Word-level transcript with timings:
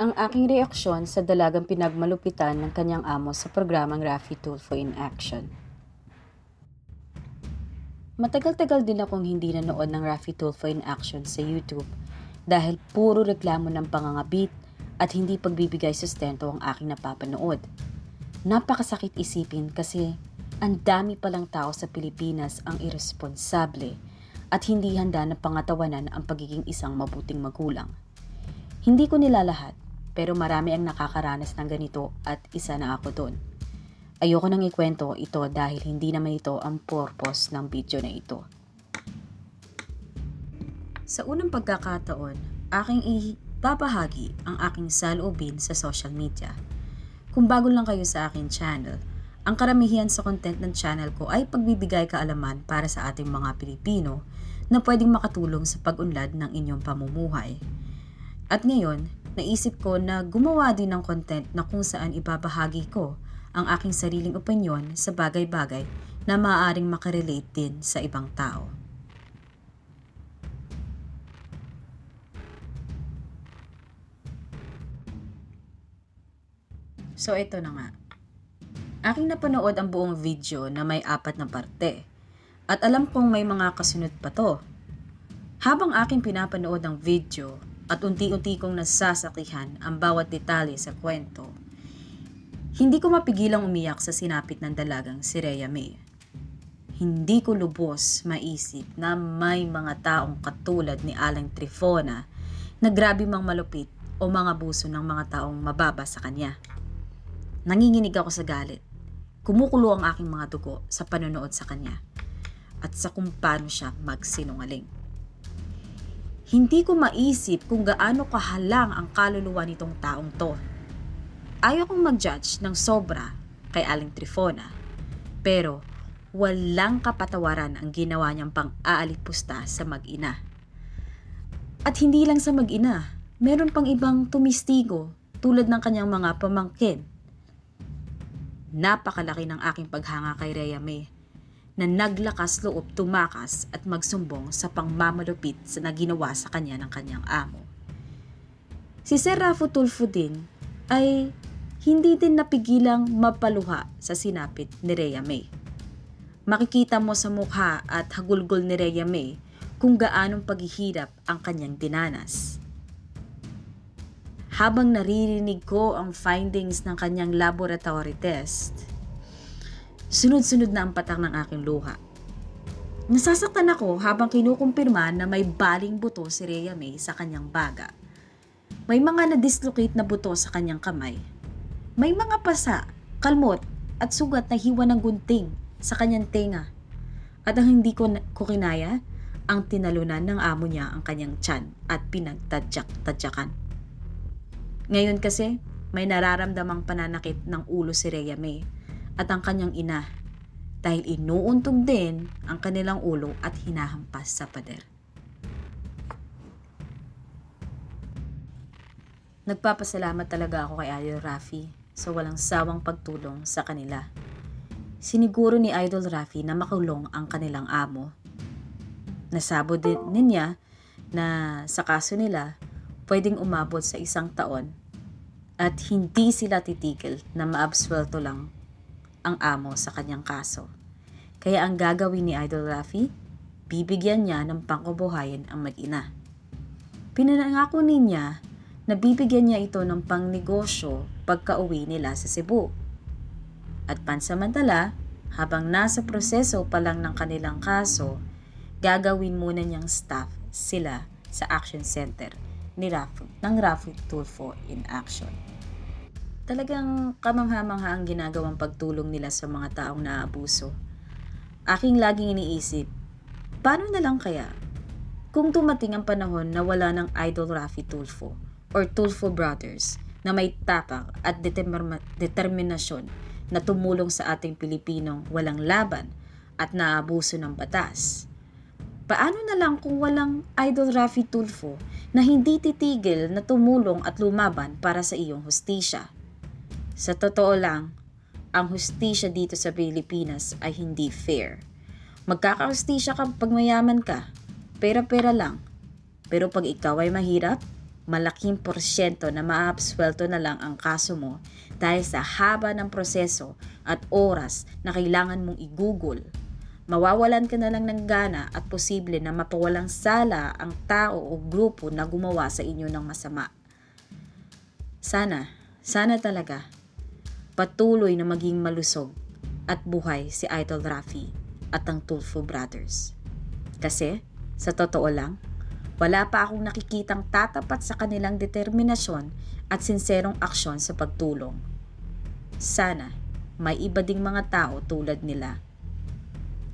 ang 0.00 0.16
aking 0.16 0.48
reaksyon 0.48 1.04
sa 1.04 1.20
dalagang 1.20 1.68
pinagmalupitan 1.68 2.56
ng 2.56 2.72
kanyang 2.72 3.04
amo 3.04 3.36
sa 3.36 3.52
programang 3.52 4.00
Raffy 4.00 4.32
Tulfo 4.32 4.72
in 4.72 4.96
Action. 4.96 5.44
Matagal-tagal 8.16 8.88
din 8.88 9.04
akong 9.04 9.28
hindi 9.28 9.52
nanood 9.52 9.92
ng 9.92 10.00
Raffy 10.00 10.32
Tulfo 10.32 10.72
in 10.72 10.80
Action 10.88 11.28
sa 11.28 11.44
YouTube 11.44 11.84
dahil 12.48 12.80
puro 12.96 13.20
reklamo 13.20 13.68
ng 13.68 13.92
pangangabit 13.92 14.48
at 14.96 15.12
hindi 15.12 15.36
pagbibigay 15.36 15.92
sustento 15.92 16.48
ang 16.48 16.64
aking 16.64 16.96
napapanood. 16.96 17.60
Napakasakit 18.48 19.12
isipin 19.20 19.68
kasi 19.68 20.16
ang 20.64 20.80
dami 20.80 21.12
palang 21.20 21.44
tao 21.44 21.76
sa 21.76 21.84
Pilipinas 21.84 22.64
ang 22.64 22.80
irresponsable 22.80 24.00
at 24.48 24.64
hindi 24.64 24.96
handa 24.96 25.28
na 25.28 25.36
pangatawanan 25.36 26.08
ang 26.08 26.24
pagiging 26.24 26.64
isang 26.64 26.96
mabuting 26.96 27.44
magulang. 27.44 27.92
Hindi 28.80 29.04
ko 29.04 29.20
nila 29.20 29.44
lahat, 29.44 29.76
pero 30.12 30.34
marami 30.34 30.74
ang 30.74 30.86
nakakaranas 30.86 31.54
ng 31.56 31.68
ganito 31.70 32.14
at 32.26 32.42
isa 32.50 32.74
na 32.76 32.98
ako 32.98 33.08
doon. 33.14 33.34
Ayoko 34.20 34.52
nang 34.52 34.60
ikwento 34.60 35.16
ito 35.16 35.40
dahil 35.48 35.80
hindi 35.80 36.12
naman 36.12 36.36
ito 36.36 36.60
ang 36.60 36.76
purpose 36.82 37.56
ng 37.56 37.72
video 37.72 38.04
na 38.04 38.12
ito. 38.12 38.44
Sa 41.08 41.24
unang 41.24 41.48
pagkakataon, 41.48 42.36
aking 42.70 43.02
ibabahagi 43.02 44.36
ang 44.44 44.60
aking 44.60 44.92
saloobin 44.92 45.58
sa 45.58 45.72
social 45.72 46.12
media. 46.12 46.54
Kung 47.32 47.48
bago 47.48 47.72
lang 47.72 47.88
kayo 47.88 48.04
sa 48.04 48.28
aking 48.28 48.52
channel, 48.52 49.00
ang 49.40 49.56
karamihan 49.56 50.06
sa 50.06 50.20
content 50.20 50.60
ng 50.60 50.76
channel 50.76 51.10
ko 51.16 51.32
ay 51.32 51.48
pagbibigay 51.48 52.04
kaalaman 52.04 52.60
para 52.68 52.86
sa 52.86 53.08
ating 53.08 53.26
mga 53.26 53.56
Pilipino 53.56 54.20
na 54.68 54.84
pwedeng 54.84 55.10
makatulong 55.16 55.64
sa 55.64 55.80
pag-unlad 55.80 56.36
ng 56.36 56.52
inyong 56.52 56.84
pamumuhay. 56.84 57.56
At 58.52 58.68
ngayon, 58.68 59.08
naisip 59.40 59.80
ko 59.80 59.96
na 59.96 60.20
gumawa 60.20 60.76
din 60.76 60.92
ng 60.92 61.00
content 61.00 61.48
na 61.56 61.64
kung 61.64 61.80
saan 61.80 62.12
ibabahagi 62.12 62.92
ko 62.92 63.16
ang 63.56 63.64
aking 63.72 63.96
sariling 63.96 64.36
opinyon 64.36 64.92
sa 64.92 65.16
bagay-bagay 65.16 65.88
na 66.28 66.36
maaaring 66.36 66.84
makarelate 66.84 67.48
din 67.56 67.80
sa 67.80 68.04
ibang 68.04 68.28
tao. 68.36 68.68
So 77.16 77.32
ito 77.32 77.56
na 77.64 77.72
nga. 77.72 77.88
Aking 79.00 79.32
napanood 79.32 79.76
ang 79.80 79.88
buong 79.88 80.20
video 80.20 80.68
na 80.68 80.84
may 80.84 81.00
apat 81.00 81.40
na 81.40 81.48
parte. 81.48 82.04
At 82.68 82.84
alam 82.84 83.08
kong 83.08 83.32
may 83.32 83.44
mga 83.48 83.72
kasunod 83.72 84.12
pa 84.20 84.28
to. 84.28 84.60
Habang 85.64 85.96
aking 85.96 86.20
pinapanood 86.20 86.84
ang 86.84 87.00
video 87.00 87.69
at 87.90 87.98
unti-unti 88.06 88.54
kong 88.54 88.78
nasasakihan 88.78 89.74
ang 89.82 89.98
bawat 89.98 90.30
detalye 90.30 90.78
sa 90.78 90.94
kwento, 90.94 91.50
hindi 92.78 93.02
ko 93.02 93.10
mapigilang 93.10 93.66
umiyak 93.66 93.98
sa 93.98 94.14
sinapit 94.14 94.62
ng 94.62 94.78
dalagang 94.78 95.26
si 95.26 95.42
Rhea 95.42 95.66
May. 95.66 95.98
Hindi 97.02 97.42
ko 97.42 97.50
lubos 97.50 98.22
maisip 98.22 98.86
na 98.94 99.18
may 99.18 99.66
mga 99.66 100.06
taong 100.06 100.38
katulad 100.38 101.02
ni 101.02 101.10
Alang 101.18 101.50
Trifona 101.50 102.30
na 102.78 102.88
grabe 102.94 103.26
mang 103.26 103.42
malupit 103.42 103.90
o 104.22 104.30
mga 104.30 104.54
buso 104.54 104.86
ng 104.86 105.02
mga 105.02 105.42
taong 105.42 105.58
mababa 105.58 106.06
sa 106.06 106.22
kanya. 106.22 106.54
Nanginginig 107.66 108.14
ako 108.14 108.30
sa 108.30 108.46
galit. 108.46 108.78
Kumukulo 109.42 109.98
ang 109.98 110.06
aking 110.06 110.30
mga 110.30 110.46
dugo 110.54 110.86
sa 110.86 111.02
panonood 111.02 111.50
sa 111.50 111.66
kanya 111.66 111.98
at 112.86 112.94
sa 112.94 113.10
kung 113.10 113.34
paano 113.34 113.66
siya 113.66 113.90
magsinungaling. 114.04 114.99
Hindi 116.50 116.82
ko 116.82 116.98
maisip 116.98 117.70
kung 117.70 117.86
gaano 117.86 118.26
kahalang 118.26 118.90
ang 118.90 119.06
kaluluwa 119.14 119.62
nitong 119.62 119.94
taong 120.02 120.34
to. 120.34 120.58
Ayaw 121.62 121.86
kong 121.86 122.02
mag-judge 122.02 122.58
ng 122.58 122.74
sobra 122.74 123.38
kay 123.70 123.86
Aling 123.86 124.10
Trifona, 124.10 124.66
pero 125.46 125.78
walang 126.34 126.98
kapatawaran 126.98 127.78
ang 127.78 127.94
ginawa 127.94 128.34
niyang 128.34 128.50
pang-aalipusta 128.50 129.62
sa 129.62 129.82
mag-ina. 129.86 130.42
At 131.86 131.94
hindi 132.02 132.26
lang 132.26 132.42
sa 132.42 132.50
mag-ina, 132.50 133.14
meron 133.38 133.70
pang 133.70 133.86
ibang 133.86 134.26
tumistigo 134.26 135.14
tulad 135.38 135.70
ng 135.70 135.78
kanyang 135.78 136.10
mga 136.10 136.42
pamangkin 136.42 137.06
Napakalaki 138.70 139.50
ng 139.50 139.58
aking 139.66 139.90
paghanga 139.90 140.38
kay 140.38 140.54
Rhea 140.54 140.78
May 140.78 141.19
na 141.80 141.88
naglakas 141.88 142.60
loob 142.60 142.92
tumakas 142.92 143.64
at 143.72 143.88
magsumbong 143.88 144.52
sa 144.52 144.68
pangmamalupit 144.68 145.56
sa 145.64 145.80
naginawa 145.80 146.36
sa 146.36 146.52
kanya 146.52 146.76
ng 146.76 146.92
kanyang 146.92 147.24
amo. 147.24 147.64
Si 149.00 149.16
Sir 149.16 149.40
Raffo 149.40 149.72
Tulfo 149.72 150.04
din 150.04 150.44
ay 150.92 151.32
hindi 151.88 152.20
din 152.20 152.36
napigilang 152.36 153.08
mapaluha 153.08 153.88
sa 153.96 154.12
sinapit 154.12 154.68
ni 154.84 154.92
Rhea 154.92 155.24
May. 155.24 155.48
Makikita 156.44 157.00
mo 157.00 157.16
sa 157.16 157.32
mukha 157.32 157.80
at 157.88 158.12
hagulgol 158.12 158.60
ni 158.60 158.76
Rhea 158.76 159.08
May 159.08 159.40
kung 159.80 159.96
gaanong 159.96 160.44
paghihirap 160.44 161.08
ang 161.24 161.40
kanyang 161.40 161.80
dinanas 161.80 162.60
habang 164.60 164.92
naririnig 164.92 165.64
ko 165.64 165.96
ang 165.96 166.12
findings 166.12 166.84
ng 166.84 166.92
kanyang 166.92 167.32
laboratory 167.32 168.12
test. 168.20 168.89
Sunod-sunod 170.10 170.74
na 170.74 170.82
ang 170.82 170.90
patak 170.90 171.22
ng 171.22 171.38
aking 171.46 171.62
luha. 171.62 171.94
Nasasaktan 173.06 173.70
ako 173.70 173.94
habang 174.02 174.26
kinukumpirma 174.26 175.14
na 175.14 175.22
may 175.22 175.46
baling 175.46 176.02
buto 176.02 176.26
si 176.26 176.42
Rhea 176.50 176.74
May 176.74 176.98
sa 176.98 177.14
kanyang 177.14 177.46
baga. 177.46 177.94
May 178.90 178.98
mga 178.98 179.30
na-dislocate 179.30 179.94
na 179.94 180.02
buto 180.02 180.34
sa 180.34 180.50
kanyang 180.50 180.82
kamay. 180.82 181.14
May 181.94 182.10
mga 182.10 182.42
pasa, 182.42 182.90
kalmot, 183.22 183.62
at 184.02 184.10
sugat 184.10 184.50
na 184.50 184.58
hiwa 184.58 184.82
ng 184.82 184.98
gunting 184.98 185.46
sa 185.78 185.94
kanyang 185.94 186.26
tenga. 186.26 186.66
At 187.46 187.54
ang 187.54 187.70
hindi 187.70 187.94
ko, 187.94 188.10
ko 188.34 188.50
kinaya, 188.50 188.98
ang 189.46 189.70
tinalunan 189.70 190.26
ng 190.26 190.42
amo 190.42 190.66
niya 190.66 190.90
ang 190.90 191.06
kanyang 191.06 191.38
tiyan 191.38 191.70
at 191.86 192.02
pinagtadyak-tadyakan. 192.10 193.54
Ngayon 194.90 195.22
kasi, 195.22 195.62
may 195.94 196.10
nararamdamang 196.10 196.82
pananakit 196.82 197.38
ng 197.46 197.62
ulo 197.70 197.94
si 197.94 198.10
Rhea 198.10 198.34
May 198.34 198.79
at 199.20 199.28
ang 199.28 199.44
kanyang 199.44 199.76
ina 199.76 200.08
dahil 200.80 201.04
inuuntog 201.04 201.84
din 201.84 202.24
ang 202.48 202.56
kanilang 202.56 203.04
ulo 203.04 203.36
at 203.44 203.52
hinahampas 203.68 204.32
sa 204.32 204.48
pader. 204.48 204.80
Nagpapasalamat 209.44 210.24
talaga 210.24 210.64
ako 210.64 210.80
kay 210.80 210.88
Idol 211.04 211.20
Rafi 211.20 211.68
sa 211.92 212.16
walang 212.16 212.40
sawang 212.40 212.80
pagtulong 212.80 213.44
sa 213.44 213.60
kanila. 213.60 214.08
Siniguro 214.96 215.60
ni 215.60 215.68
Idol 215.68 216.08
Rafi 216.08 216.40
na 216.40 216.56
makulong 216.56 217.12
ang 217.12 217.28
kanilang 217.28 217.68
amo. 217.68 218.16
Nasabo 219.28 219.76
din 219.76 220.00
niya 220.32 220.56
na 221.12 221.60
sa 221.68 221.84
kaso 221.84 222.16
nila 222.16 222.56
pwedeng 223.04 223.36
umabot 223.36 223.84
sa 223.84 224.00
isang 224.00 224.32
taon 224.32 224.72
at 225.60 225.76
hindi 225.92 226.32
sila 226.32 226.64
titigil 226.64 227.20
na 227.36 227.44
maabswelto 227.44 228.16
lang 228.16 228.48
ang 229.24 229.36
amo 229.40 229.76
sa 229.76 229.92
kanyang 229.92 230.24
kaso. 230.24 230.68
Kaya 231.40 231.64
ang 231.64 231.80
gagawin 231.80 232.28
ni 232.28 232.34
Idol 232.36 232.68
Rafi, 232.68 233.08
bibigyan 233.70 234.28
niya 234.28 234.44
ng 234.44 234.68
pangkubuhayan 234.68 235.48
ang 235.48 235.64
mag-ina. 235.64 236.12
Pinanangako 237.16 237.80
niya 237.84 238.44
na 238.90 238.94
bibigyan 238.98 239.48
niya 239.48 239.62
ito 239.62 239.80
ng 239.80 240.02
pangnegosyo 240.04 241.06
pagka-uwi 241.24 241.86
nila 241.86 242.12
sa 242.18 242.26
Cebu. 242.26 242.74
At 243.86 244.02
pansamantala, 244.02 244.92
habang 245.38 245.70
nasa 245.70 246.02
proseso 246.02 246.66
pa 246.66 246.82
lang 246.82 247.00
ng 247.00 247.14
kanilang 247.14 247.62
kaso, 247.62 248.18
gagawin 248.82 249.38
muna 249.38 249.62
niyang 249.62 249.86
staff 249.86 250.26
sila 250.50 251.06
sa 251.30 251.46
action 251.46 251.86
center 251.86 252.34
ni 252.74 252.90
Rafi, 252.90 253.28
ng 253.44 253.54
Rafi 253.60 253.94
Tulfo 254.10 254.58
in 254.66 254.82
action. 254.90 255.30
Talagang 256.50 257.14
kamangha-mangha 257.22 257.94
ang 257.94 258.02
ginagawang 258.02 258.58
pagtulong 258.58 259.06
nila 259.06 259.30
sa 259.30 259.46
mga 259.46 259.70
taong 259.70 260.02
naabuso. 260.02 260.74
Aking 261.62 262.02
laging 262.02 262.34
iniisip, 262.34 262.90
paano 263.62 263.86
na 263.94 264.02
lang 264.02 264.18
kaya 264.18 264.50
kung 265.30 265.54
tumating 265.54 265.94
ang 265.94 266.02
panahon 266.02 266.50
na 266.50 266.66
wala 266.66 266.90
ng 266.90 267.14
Idol 267.14 267.54
Rafi 267.54 267.86
Tulfo 267.86 268.34
or 268.74 268.82
Tulfo 268.82 269.30
Brothers 269.30 270.02
na 270.26 270.34
may 270.34 270.58
tapang 270.66 271.14
at 271.22 271.38
determ- 271.38 272.02
determinasyon 272.18 273.06
na 273.54 273.62
tumulong 273.62 274.10
sa 274.10 274.34
ating 274.34 274.58
Pilipinong 274.58 275.30
walang 275.30 275.62
laban 275.62 276.10
at 276.58 276.74
naabuso 276.74 277.38
ng 277.38 277.54
batas. 277.54 278.26
Paano 279.06 279.38
na 279.46 279.54
lang 279.54 279.78
kung 279.78 280.02
walang 280.02 280.42
Idol 280.58 280.90
Rafi 280.90 281.22
Tulfo 281.22 281.78
na 282.10 282.26
hindi 282.26 282.58
titigil 282.58 283.30
na 283.30 283.38
tumulong 283.38 284.02
at 284.02 284.18
lumaban 284.18 284.74
para 284.82 285.06
sa 285.06 285.14
iyong 285.14 285.46
hustisya? 285.46 286.10
Sa 287.00 287.16
totoo 287.16 287.56
lang, 287.56 287.96
ang 288.52 288.68
hustisya 288.76 289.32
dito 289.32 289.56
sa 289.56 289.72
Pilipinas 289.72 290.52
ay 290.60 290.76
hindi 290.84 291.08
fair. 291.08 291.56
Magkakahustisya 292.28 293.16
ka 293.16 293.24
pag 293.40 293.48
mayaman 293.48 294.04
ka, 294.04 294.28
pera-pera 294.84 295.32
lang. 295.32 295.64
Pero 296.28 296.52
pag 296.52 296.68
ikaw 296.68 297.00
ay 297.00 297.08
mahirap, 297.08 297.56
malaking 298.04 298.60
porsyento 298.60 299.32
na 299.32 299.40
maabswelto 299.40 300.28
na 300.28 300.36
lang 300.36 300.60
ang 300.60 300.76
kaso 300.76 301.16
mo 301.16 301.40
dahil 301.80 302.04
sa 302.04 302.20
haba 302.20 302.76
ng 302.76 302.92
proseso 302.92 303.56
at 303.88 304.04
oras 304.12 304.68
na 304.84 304.92
kailangan 304.92 305.40
mong 305.40 305.56
igugol. 305.56 306.20
Mawawalan 306.84 307.48
ka 307.48 307.56
na 307.56 307.72
lang 307.72 307.88
ng 307.88 308.04
gana 308.04 308.52
at 308.52 308.68
posible 308.68 309.16
na 309.24 309.32
mapawalang 309.32 309.88
sala 309.88 310.52
ang 310.60 310.76
tao 310.84 311.16
o 311.16 311.40
grupo 311.40 311.88
na 311.88 312.04
gumawa 312.04 312.52
sa 312.52 312.60
inyo 312.60 312.92
ng 312.92 313.04
masama. 313.08 313.48
Sana, 315.00 315.48
sana 315.80 316.20
talaga, 316.20 316.68
patuloy 317.60 318.16
na 318.16 318.24
maging 318.24 318.56
malusog 318.56 319.12
at 319.68 319.84
buhay 319.84 320.32
si 320.32 320.48
Idol 320.48 320.80
Rafi 320.80 321.28
at 321.68 321.84
ang 321.92 322.00
Tulfo 322.00 322.40
Brothers. 322.40 323.12
Kasi, 323.76 324.24
sa 324.56 324.72
totoo 324.72 325.04
lang, 325.12 325.36
wala 326.00 326.24
pa 326.32 326.48
akong 326.48 326.64
nakikitang 326.64 327.28
tatapat 327.28 327.84
sa 327.84 328.00
kanilang 328.00 328.40
determinasyon 328.40 329.28
at 329.68 329.84
sinserong 329.84 330.40
aksyon 330.40 330.80
sa 330.80 330.96
pagtulong. 330.96 331.52
Sana 332.56 333.12
may 333.60 333.76
iba 333.76 334.00
ding 334.00 334.24
mga 334.24 334.48
tao 334.48 334.80
tulad 334.80 335.20
nila. 335.20 335.60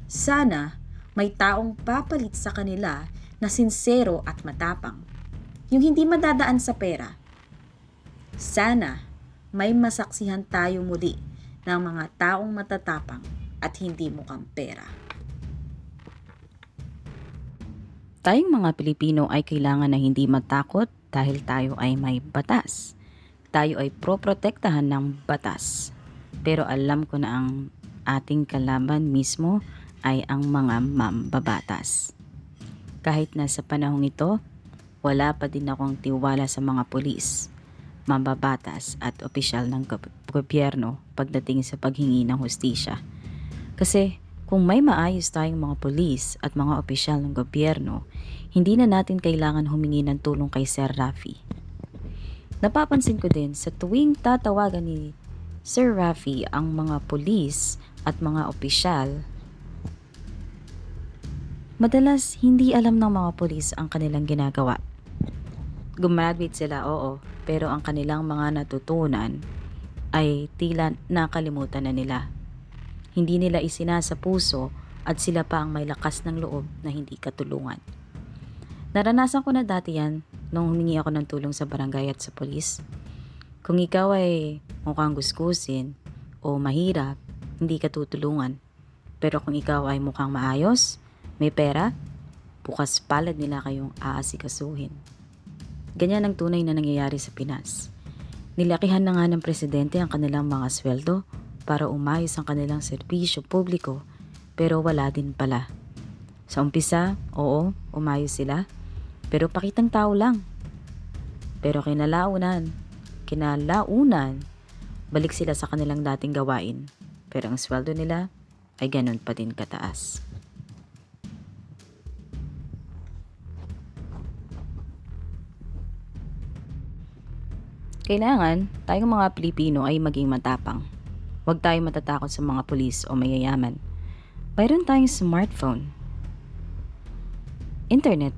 Sana 0.07 0.79
may 1.19 1.35
taong 1.35 1.75
papalit 1.83 2.39
sa 2.39 2.55
kanila 2.55 3.11
na 3.43 3.51
sinsero 3.51 4.23
at 4.23 4.47
matapang. 4.47 5.03
Yung 5.75 5.83
hindi 5.83 6.07
madadaan 6.07 6.63
sa 6.63 6.79
pera. 6.79 7.19
Sana 8.39 9.03
may 9.57 9.73
masaksihan 9.73 10.45
tayo 10.45 10.85
muli 10.85 11.17
ng 11.65 11.81
mga 11.81 12.05
taong 12.21 12.53
matatapang 12.53 13.25
at 13.57 13.73
hindi 13.81 14.13
mukhang 14.13 14.45
pera. 14.53 14.85
Tayong 18.21 18.53
mga 18.53 18.77
Pilipino 18.77 19.33
ay 19.33 19.41
kailangan 19.41 19.89
na 19.89 19.97
hindi 19.97 20.29
matakot 20.29 20.93
dahil 21.09 21.41
tayo 21.41 21.73
ay 21.81 21.97
may 21.97 22.21
batas. 22.21 22.93
Tayo 23.49 23.81
ay 23.81 23.89
proprotektahan 23.89 24.85
ng 24.93 25.25
batas. 25.25 25.97
Pero 26.45 26.69
alam 26.69 27.09
ko 27.09 27.17
na 27.17 27.41
ang 27.41 27.73
ating 28.05 28.45
kalaban 28.45 29.09
mismo 29.09 29.65
ay 30.05 30.21
ang 30.29 30.45
mga 30.45 30.85
mambabatas. 30.85 32.13
Kahit 33.01 33.33
na 33.33 33.49
sa 33.49 33.65
panahong 33.65 34.05
ito, 34.05 34.37
wala 35.01 35.33
pa 35.33 35.49
din 35.49 35.71
akong 35.71 35.97
tiwala 35.97 36.45
sa 36.51 36.59
mga 36.59 36.83
pulis, 36.91 37.49
mambabatas 38.07 38.99
at 39.03 39.19
opisyal 39.27 39.67
ng 39.67 39.87
gobyerno 40.31 41.03
pagdating 41.19 41.67
sa 41.67 41.79
paghingi 41.79 42.23
ng 42.27 42.39
hustisya. 42.39 43.03
Kasi 43.77 44.23
kung 44.47 44.63
may 44.63 44.79
maayos 44.79 45.35
tayong 45.35 45.59
mga 45.59 45.77
polis 45.83 46.39
at 46.39 46.55
mga 46.55 46.79
opisyal 46.79 47.19
ng 47.19 47.35
gobyerno, 47.35 48.07
hindi 48.55 48.79
na 48.79 48.87
natin 48.87 49.19
kailangan 49.19 49.67
humingi 49.67 50.07
ng 50.07 50.23
tulong 50.23 50.47
kay 50.47 50.63
Sir 50.63 50.89
Rafi. 50.95 51.43
Napapansin 52.63 53.21
ko 53.21 53.29
din 53.29 53.53
sa 53.53 53.69
tuwing 53.69 54.17
tatawagan 54.17 54.87
ni 54.87 55.13
Sir 55.67 55.93
Rafi 55.93 56.47
ang 56.55 56.73
mga 56.73 57.03
polis 57.11 57.77
at 58.07 58.23
mga 58.23 58.47
opisyal, 58.47 59.27
madalas 61.83 62.39
hindi 62.39 62.71
alam 62.71 63.03
ng 63.03 63.13
mga 63.13 63.31
polis 63.35 63.75
ang 63.75 63.91
kanilang 63.91 64.25
ginagawa. 64.31 64.79
Gumraduate 65.97 66.53
sila, 66.53 66.85
oo, 66.85 67.19
pero 67.49 67.73
ang 67.73 67.81
kanilang 67.81 68.23
mga 68.29 68.63
natutunan 68.63 69.41
ay 70.13 70.53
tila 70.61 70.93
nakalimutan 71.09 71.89
na 71.89 71.93
nila 71.93 72.37
hindi 73.17 73.41
nila 73.41 73.65
isinasa 73.65 74.13
puso 74.13 74.69
at 75.09 75.17
sila 75.25 75.41
pa 75.41 75.65
ang 75.65 75.73
may 75.73 75.89
lakas 75.89 76.21
ng 76.29 76.37
loob 76.37 76.69
na 76.85 76.93
hindi 76.93 77.17
katulungan. 77.17 77.81
Naranasan 78.93 79.41
ko 79.41 79.57
na 79.57 79.65
dati 79.65 79.97
yan 79.97 80.21
nung 80.53 80.69
humingi 80.69 81.01
ako 81.01 81.11
ng 81.17 81.25
tulong 81.25 81.57
sa 81.57 81.65
barangay 81.65 82.13
at 82.13 82.21
sa 82.21 82.29
polis. 82.29 82.85
Kung 83.65 83.81
ikaw 83.81 84.13
ay 84.13 84.61
mukhang 84.85 85.17
gusgusin 85.17 85.97
o 86.45 86.61
mahirap, 86.61 87.17
hindi 87.57 87.81
ka 87.81 87.89
tutulungan. 87.89 88.61
Pero 89.17 89.41
kung 89.41 89.57
ikaw 89.57 89.89
ay 89.89 89.97
mukhang 89.97 90.29
maayos, 90.29 91.01
may 91.41 91.49
pera, 91.49 91.97
bukas 92.69 93.01
palad 93.01 93.41
nila 93.41 93.65
kayong 93.65 93.97
aasikasuhin. 93.97 94.93
Ganyan 95.97 96.29
ang 96.29 96.37
tunay 96.37 96.61
na 96.61 96.77
nangyayari 96.77 97.17
sa 97.17 97.33
Pinas. 97.33 97.89
Nilakihan 98.61 99.01
na 99.01 99.17
nga 99.17 99.25
ng 99.25 99.41
presidente 99.41 99.97
ang 99.97 100.13
kanilang 100.13 100.45
mga 100.45 100.69
sweldo 100.69 101.25
para 101.65 101.89
umayos 101.89 102.37
ang 102.37 102.45
kanilang 102.45 102.85
serbisyo 102.85 103.41
publiko 103.41 104.05
pero 104.57 104.85
wala 104.85 105.09
din 105.13 105.33
pala. 105.37 105.69
Sa 106.49 106.65
umpisa, 106.65 107.17
oo, 107.37 107.77
umayos 107.93 108.37
sila, 108.37 108.65
pero 109.29 109.49
pakitang 109.49 109.93
tao 109.93 110.17
lang. 110.17 110.41
Pero 111.61 111.85
kinalaunan, 111.85 112.73
kinalaunan, 113.29 114.41
balik 115.13 115.33
sila 115.37 115.53
sa 115.53 115.69
kanilang 115.69 116.01
dating 116.05 116.33
gawain. 116.33 116.89
Pero 117.29 117.53
ang 117.53 117.61
sweldo 117.61 117.93
nila 117.93 118.33
ay 118.81 118.89
ganun 118.89 119.21
pa 119.21 119.37
din 119.37 119.53
kataas. 119.53 120.25
Kailangan 128.07 128.71
tayong 128.87 129.19
mga 129.19 129.35
Pilipino 129.35 129.83
ay 129.83 129.99
maging 129.99 130.31
matapang 130.31 130.87
Huwag 131.47 131.63
tayo 131.63 131.79
matatakot 131.79 132.27
sa 132.27 132.43
mga 132.43 132.67
pulis 132.67 133.07
o 133.07 133.15
mayayaman. 133.15 133.79
Mayroon 134.59 134.83
tayong 134.83 135.07
smartphone. 135.07 135.95
Internet. 137.87 138.35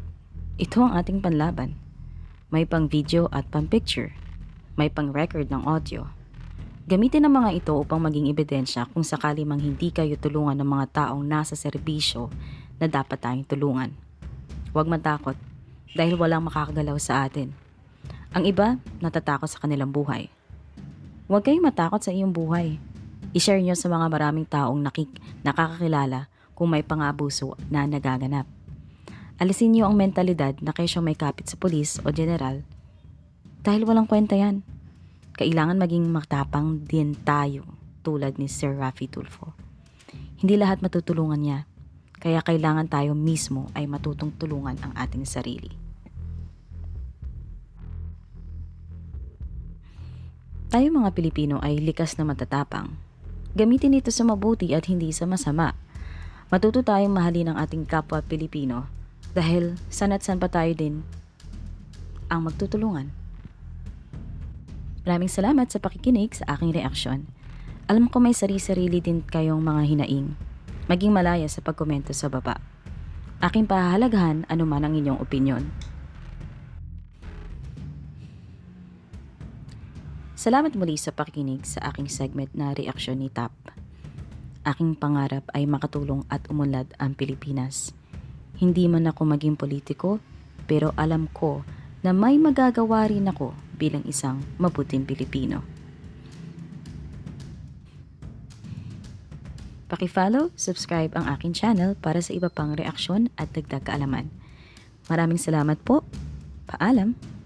Ito 0.61 0.85
ang 0.85 0.93
ating 0.93 1.25
panlaban. 1.25 1.81
May 2.53 2.69
pang 2.69 2.85
video 2.85 3.25
at 3.33 3.49
pang 3.49 3.65
picture. 3.65 4.13
May 4.77 4.93
pang 4.93 5.09
record 5.09 5.49
ng 5.49 5.65
audio. 5.65 6.13
Gamitin 6.85 7.25
ang 7.25 7.41
mga 7.41 7.65
ito 7.65 7.73
upang 7.81 8.05
maging 8.05 8.29
ebidensya 8.29 8.85
kung 8.93 9.01
sakali 9.01 9.49
mang 9.49 9.65
hindi 9.65 9.89
kayo 9.89 10.21
tulungan 10.21 10.61
ng 10.61 10.69
mga 10.69 10.87
taong 10.93 11.25
nasa 11.25 11.57
serbisyo 11.57 12.29
na 12.77 12.93
dapat 12.93 13.25
tayong 13.25 13.49
tulungan. 13.49 13.97
Huwag 14.77 14.85
matakot 14.85 15.41
dahil 15.97 16.21
walang 16.21 16.45
makakagalaw 16.45 17.01
sa 17.01 17.25
atin. 17.25 17.68
Ang 18.33 18.45
iba, 18.49 18.77
natatakot 19.01 19.49
sa 19.49 19.61
kanilang 19.61 19.93
buhay. 19.93 20.29
Huwag 21.29 21.45
kayong 21.45 21.65
matakot 21.65 22.01
sa 22.01 22.13
iyong 22.13 22.33
buhay 22.33 22.81
I-share 23.37 23.61
nyo 23.61 23.77
sa 23.77 23.93
mga 23.93 24.09
maraming 24.09 24.49
taong 24.49 24.81
nakik 24.81 25.13
nakakakilala 25.45 26.33
kung 26.57 26.73
may 26.73 26.81
pangabuso 26.81 27.61
na 27.69 27.85
nagaganap. 27.85 28.49
Alisin 29.37 29.77
nyo 29.77 29.85
ang 29.87 30.01
mentalidad 30.01 30.57
na 30.65 30.73
kayo 30.73 31.05
may 31.05 31.15
kapit 31.15 31.45
sa 31.45 31.61
polis 31.61 32.01
o 32.03 32.09
general 32.09 32.65
dahil 33.61 33.85
walang 33.85 34.09
kwenta 34.09 34.33
yan. 34.33 34.65
Kailangan 35.37 35.79
maging 35.79 36.09
matapang 36.09 36.83
din 36.83 37.15
tayo 37.21 37.69
tulad 38.01 38.41
ni 38.41 38.49
Sir 38.49 38.75
Rafi 38.75 39.07
Tulfo. 39.07 39.53
Hindi 40.41 40.59
lahat 40.59 40.83
matutulungan 40.83 41.39
niya, 41.39 41.69
kaya 42.19 42.43
kailangan 42.43 42.91
tayo 42.91 43.13
mismo 43.13 43.71
ay 43.77 43.87
matutong 43.87 44.35
tulungan 44.35 44.75
ang 44.83 44.97
ating 44.99 45.29
sarili. 45.29 45.71
Tayo 50.69 50.93
mga 50.93 51.17
Pilipino 51.17 51.57
ay 51.65 51.81
likas 51.81 52.21
na 52.21 52.29
matatapang 52.29 52.93
Gamitin 53.57 53.97
ito 53.97 54.13
sa 54.13 54.21
mabuti 54.29 54.77
at 54.77 54.85
hindi 54.85 55.09
sa 55.17 55.25
masama. 55.25 55.73
Matuto 56.53 56.85
tayong 56.85 57.09
mahalin 57.09 57.51
ang 57.51 57.57
ating 57.57 57.89
kapwa 57.89 58.21
Pilipino 58.21 58.85
dahil 59.33 59.81
sana't 59.89 60.21
san 60.21 60.37
pa 60.37 60.53
tayo 60.53 60.69
din 60.77 61.01
ang 62.29 62.45
magtutulungan. 62.45 63.09
Maraming 65.09 65.33
salamat 65.33 65.73
sa 65.73 65.81
pakikinig 65.81 66.37
sa 66.37 66.45
aking 66.53 66.77
reaksyon. 66.77 67.25
Alam 67.89 68.13
ko 68.13 68.21
may 68.21 68.37
sari-sarili 68.37 69.01
din 69.01 69.25
kayong 69.25 69.65
mga 69.65 69.83
hinaing. 69.89 70.37
Maging 70.85 71.17
malaya 71.17 71.49
sa 71.49 71.65
pagkomento 71.65 72.13
sa 72.13 72.29
baba. 72.29 72.61
Aking 73.41 73.65
pahahalagahan 73.65 74.45
anuman 74.53 74.85
ang 74.85 74.93
inyong 74.93 75.17
opinyon. 75.17 75.65
Salamat 80.39 80.71
muli 80.79 80.95
sa 80.95 81.11
pakikinig 81.11 81.67
sa 81.67 81.91
aking 81.91 82.07
segment 82.07 82.47
na 82.55 82.71
reaksyon 82.71 83.19
ni 83.19 83.27
TAP. 83.27 83.51
Aking 84.63 84.95
pangarap 84.95 85.43
ay 85.51 85.67
makatulong 85.67 86.23
at 86.31 86.47
umunlad 86.47 86.95
ang 87.03 87.19
Pilipinas. 87.19 87.91
Hindi 88.55 88.87
man 88.87 89.11
ako 89.11 89.35
maging 89.35 89.59
politiko, 89.59 90.23
pero 90.71 90.95
alam 90.95 91.27
ko 91.35 91.67
na 92.07 92.15
may 92.15 92.39
magagawa 92.39 93.11
rin 93.11 93.27
ako 93.27 93.51
bilang 93.75 94.07
isang 94.07 94.39
mabuting 94.63 95.03
Pilipino. 95.03 95.67
Paki-follow, 99.91 100.55
subscribe 100.55 101.19
ang 101.19 101.27
aking 101.35 101.51
channel 101.51 101.99
para 101.99 102.23
sa 102.23 102.31
iba 102.31 102.47
pang 102.47 102.79
reaksyon 102.79 103.27
at 103.35 103.51
dagdag 103.51 103.83
kaalaman. 103.83 104.31
Maraming 105.11 105.43
salamat 105.43 105.83
po. 105.83 106.07
Paalam! 106.71 107.38